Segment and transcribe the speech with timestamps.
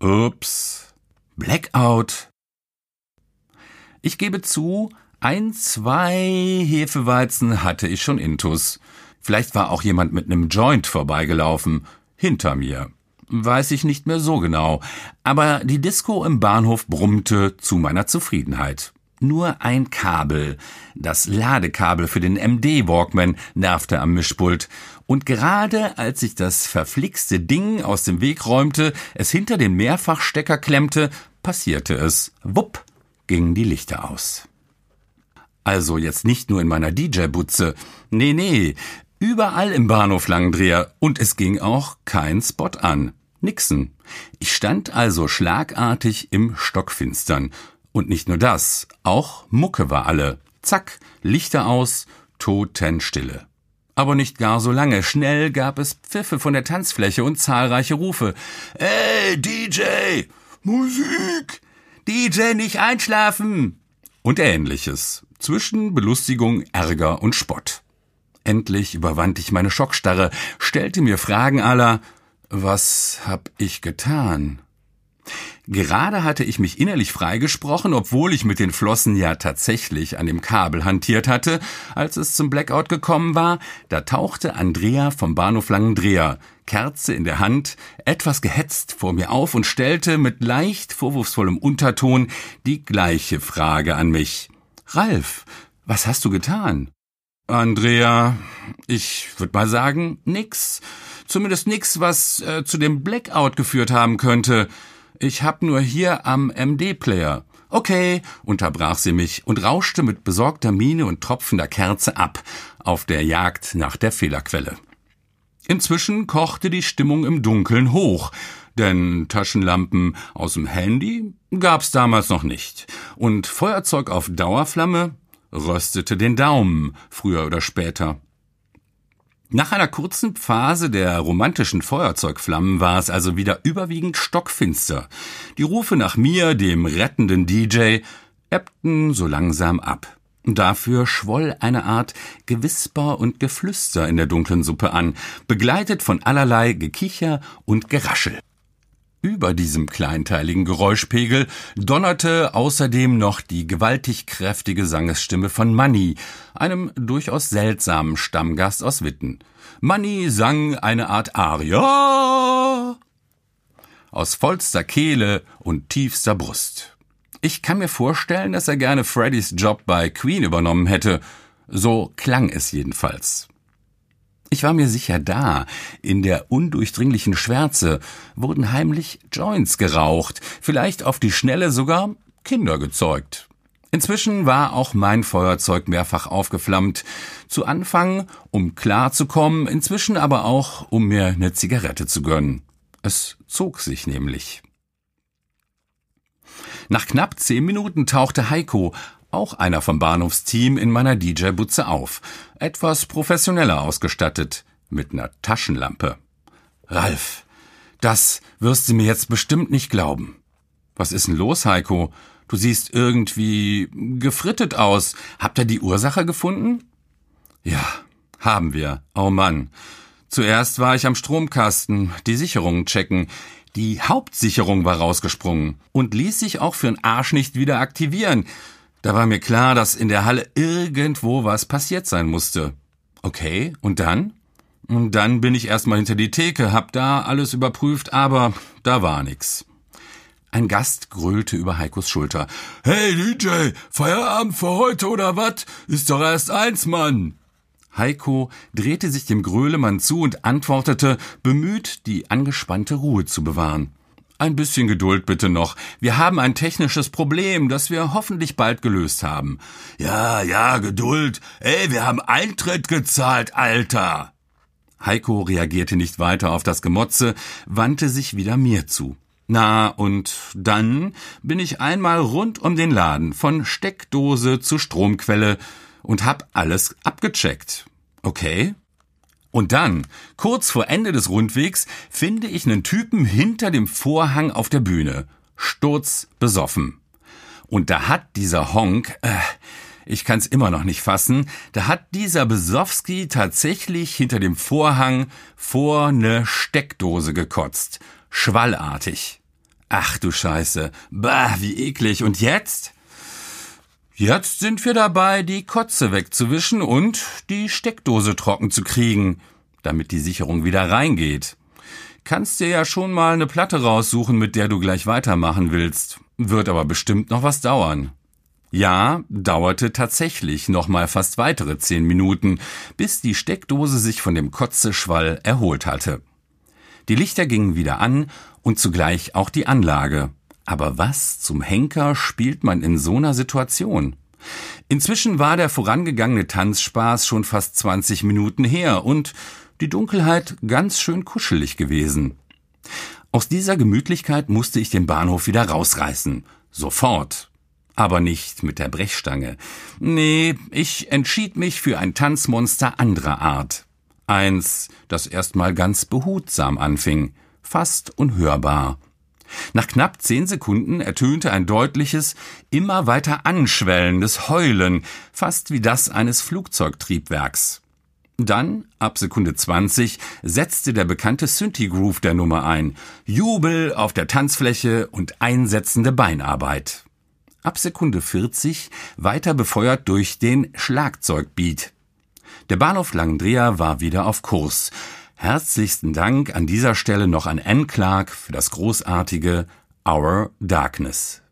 [0.00, 0.94] Ups.
[1.36, 2.30] Blackout.
[4.00, 8.78] Ich gebe zu, ein, zwei Hefeweizen hatte ich schon intus.
[9.20, 11.84] Vielleicht war auch jemand mit nem Joint vorbeigelaufen.
[12.14, 12.92] Hinter mir.
[13.28, 14.80] Weiß ich nicht mehr so genau.
[15.24, 18.92] Aber die Disco im Bahnhof brummte zu meiner Zufriedenheit.
[19.20, 20.58] Nur ein Kabel,
[20.94, 24.68] das Ladekabel für den MD Walkman, nervte am Mischpult.
[25.06, 30.58] Und gerade als ich das verflixte Ding aus dem Weg räumte, es hinter den Mehrfachstecker
[30.58, 31.10] klemmte,
[31.42, 32.32] passierte es.
[32.42, 32.84] Wupp,
[33.26, 34.48] gingen die Lichter aus.
[35.64, 37.74] Also jetzt nicht nur in meiner DJ-Butze.
[38.10, 38.74] Nee, nee.
[39.18, 40.92] Überall im Bahnhof Langendreher.
[40.98, 43.12] Und es ging auch kein Spot an.
[43.40, 43.94] Nixen.
[44.38, 47.50] Ich stand also schlagartig im Stockfinstern
[47.98, 50.38] und nicht nur das, auch Mucke war alle.
[50.62, 52.06] Zack, Lichter aus,
[52.38, 53.46] Totenstille.
[53.96, 55.02] Aber nicht gar so lange.
[55.02, 58.34] Schnell gab es Pfiffe von der Tanzfläche und zahlreiche Rufe.
[58.74, 60.28] Ey, DJ!
[60.62, 61.60] Musik!
[62.06, 63.80] DJ, nicht einschlafen!
[64.22, 65.26] Und ähnliches.
[65.40, 67.82] Zwischen Belustigung, Ärger und Spott.
[68.44, 72.00] Endlich überwand ich meine Schockstarre, stellte mir Fragen aller,
[72.48, 74.62] was hab ich getan?
[75.66, 80.40] Gerade hatte ich mich innerlich freigesprochen, obwohl ich mit den Flossen ja tatsächlich an dem
[80.40, 81.60] Kabel hantiert hatte,
[81.94, 87.38] als es zum Blackout gekommen war, da tauchte Andrea vom Bahnhof Langendreher, Kerze in der
[87.38, 92.28] Hand, etwas gehetzt vor mir auf und stellte mit leicht vorwurfsvollem Unterton
[92.66, 94.50] die gleiche Frage an mich.
[94.88, 95.44] Ralf,
[95.86, 96.90] was hast du getan?
[97.46, 98.36] Andrea,
[98.86, 100.82] ich würde mal sagen, nix.
[101.26, 104.68] Zumindest nix, was äh, zu dem Blackout geführt haben könnte.
[105.20, 107.44] Ich hab nur hier am MD-Player.
[107.70, 112.42] Okay, unterbrach sie mich und rauschte mit besorgter Miene und tropfender Kerze ab,
[112.78, 114.76] auf der Jagd nach der Fehlerquelle.
[115.66, 118.30] Inzwischen kochte die Stimmung im Dunkeln hoch,
[118.78, 122.86] denn Taschenlampen aus dem Handy gab's damals noch nicht.
[123.16, 125.16] Und Feuerzeug auf Dauerflamme
[125.52, 128.20] röstete den Daumen, früher oder später.
[129.50, 135.08] Nach einer kurzen Phase der romantischen Feuerzeugflammen war es also wieder überwiegend stockfinster.
[135.56, 138.00] Die Rufe nach mir, dem rettenden DJ,
[138.50, 140.18] ebbten so langsam ab.
[140.44, 142.12] Dafür schwoll eine Art
[142.44, 145.14] Gewisper und Geflüster in der dunklen Suppe an,
[145.46, 148.40] begleitet von allerlei Gekicher und Geraschel.
[149.20, 156.14] Über diesem kleinteiligen Geräuschpegel donnerte außerdem noch die gewaltig kräftige Sangesstimme von Manny,
[156.54, 159.40] einem durchaus seltsamen Stammgast aus Witten.
[159.80, 162.96] Manny sang eine Art Aria
[164.10, 166.96] aus vollster Kehle und tiefster Brust.
[167.40, 171.20] Ich kann mir vorstellen, dass er gerne Freddys Job bei Queen übernommen hätte.
[171.68, 173.48] So klang es jedenfalls.
[174.50, 175.66] Ich war mir sicher da,
[176.00, 178.00] in der undurchdringlichen Schwärze
[178.34, 182.14] wurden heimlich Joints geraucht, vielleicht auf die Schnelle sogar
[182.44, 183.48] Kinder gezeugt.
[183.90, 187.04] Inzwischen war auch mein Feuerzeug mehrfach aufgeflammt.
[187.46, 192.62] Zu Anfang, um klarzukommen, inzwischen aber auch, um mir eine Zigarette zu gönnen.
[193.02, 194.62] Es zog sich nämlich.
[196.90, 198.94] Nach knapp zehn Minuten tauchte Heiko,
[199.30, 202.20] auch einer vom Bahnhofsteam, in meiner DJ-Butze auf.
[202.58, 206.16] Etwas professioneller ausgestattet, mit ner Taschenlampe.
[206.86, 207.44] Ralf,
[208.00, 210.36] das wirst du mir jetzt bestimmt nicht glauben.
[210.96, 212.12] Was ist denn los, Heiko?
[212.48, 215.14] Du siehst irgendwie gefrittet aus.
[215.38, 216.84] Habt ihr die Ursache gefunden?
[217.62, 217.84] Ja,
[218.38, 219.02] haben wir.
[219.14, 219.70] Oh Mann.
[220.28, 223.28] Zuerst war ich am Stromkasten, die Sicherungen checken.
[223.76, 228.46] Die Hauptsicherung war rausgesprungen und ließ sich auch für für'n Arsch nicht wieder aktivieren.
[229.08, 232.74] Da war mir klar, dass in der Halle irgendwo was passiert sein musste.
[233.22, 234.34] Okay, und dann?
[234.86, 238.52] Und dann bin ich erstmal hinter die Theke, hab da alles überprüft, aber
[238.82, 239.64] da war nix.
[240.50, 242.48] Ein Gast grölte über Heikos Schulter.
[242.84, 245.64] Hey DJ, Feierabend für heute oder wat?
[245.86, 247.38] Ist doch erst eins, Mann.
[247.96, 253.94] Heiko drehte sich dem Grölemann zu und antwortete, bemüht, die angespannte Ruhe zu bewahren.
[254.40, 255.74] Ein bisschen Geduld bitte noch.
[255.98, 259.58] Wir haben ein technisches Problem, das wir hoffentlich bald gelöst haben.
[259.98, 261.40] Ja, ja, Geduld.
[261.58, 264.32] Ey, wir haben Eintritt gezahlt, Alter.
[265.04, 267.34] Heiko reagierte nicht weiter auf das Gemotze,
[267.66, 269.16] wandte sich wieder mir zu.
[269.48, 275.58] Na, und dann bin ich einmal rund um den Laden, von Steckdose zu Stromquelle,
[276.02, 277.86] und hab alles abgecheckt.
[278.22, 278.74] Okay?
[279.50, 280.06] Und dann,
[280.36, 285.26] kurz vor Ende des Rundwegs, finde ich einen Typen hinter dem Vorhang auf der Bühne.
[285.56, 287.00] Sturz besoffen.
[287.66, 289.36] Und da hat dieser Honk, äh,
[290.06, 296.12] ich kann's immer noch nicht fassen, da hat dieser Besowski tatsächlich hinter dem Vorhang vor
[296.12, 298.00] ne Steckdose gekotzt.
[298.30, 299.40] Schwallartig.
[299.88, 300.92] Ach du Scheiße.
[301.10, 302.22] Bah, wie eklig.
[302.22, 302.92] Und jetzt?
[304.20, 309.40] Jetzt sind wir dabei, die Kotze wegzuwischen und die Steckdose trocken zu kriegen,
[309.84, 311.56] damit die Sicherung wieder reingeht.
[312.24, 316.18] Kannst dir ja schon mal eine Platte raussuchen, mit der du gleich weitermachen willst.
[316.36, 318.10] Wird aber bestimmt noch was dauern.
[318.72, 322.58] Ja, dauerte tatsächlich noch mal fast weitere zehn Minuten,
[322.96, 326.22] bis die Steckdose sich von dem Kotzeschwall erholt hatte.
[327.08, 328.26] Die Lichter gingen wieder an
[328.62, 330.30] und zugleich auch die Anlage.
[330.68, 334.16] Aber was zum Henker spielt man in so einer Situation?
[334.90, 339.32] Inzwischen war der vorangegangene Tanzspaß schon fast 20 Minuten her und
[339.80, 342.36] die Dunkelheit ganz schön kuschelig gewesen.
[343.32, 346.44] Aus dieser Gemütlichkeit musste ich den Bahnhof wieder rausreißen.
[346.70, 347.50] Sofort.
[347.96, 349.56] Aber nicht mit der Brechstange.
[350.00, 353.86] Nee, ich entschied mich für ein Tanzmonster anderer Art.
[354.26, 357.32] Eins, das erstmal ganz behutsam anfing,
[357.62, 358.98] fast unhörbar.
[359.72, 362.34] Nach knapp zehn Sekunden ertönte ein deutliches,
[362.70, 367.82] immer weiter anschwellendes Heulen, fast wie das eines Flugzeugtriebwerks.
[368.40, 372.96] Dann, ab Sekunde 20, setzte der bekannte Synthi-Groove der Nummer ein.
[373.24, 377.04] Jubel auf der Tanzfläche und einsetzende Beinarbeit.
[377.64, 381.92] Ab Sekunde 40 weiter befeuert durch den Schlagzeugbeat.
[382.70, 384.92] Der Bahnhof Langendreher war wieder auf Kurs.
[385.40, 389.68] Herzlichsten Dank an dieser Stelle noch an Anne Clark für das großartige
[390.04, 391.42] Our Darkness.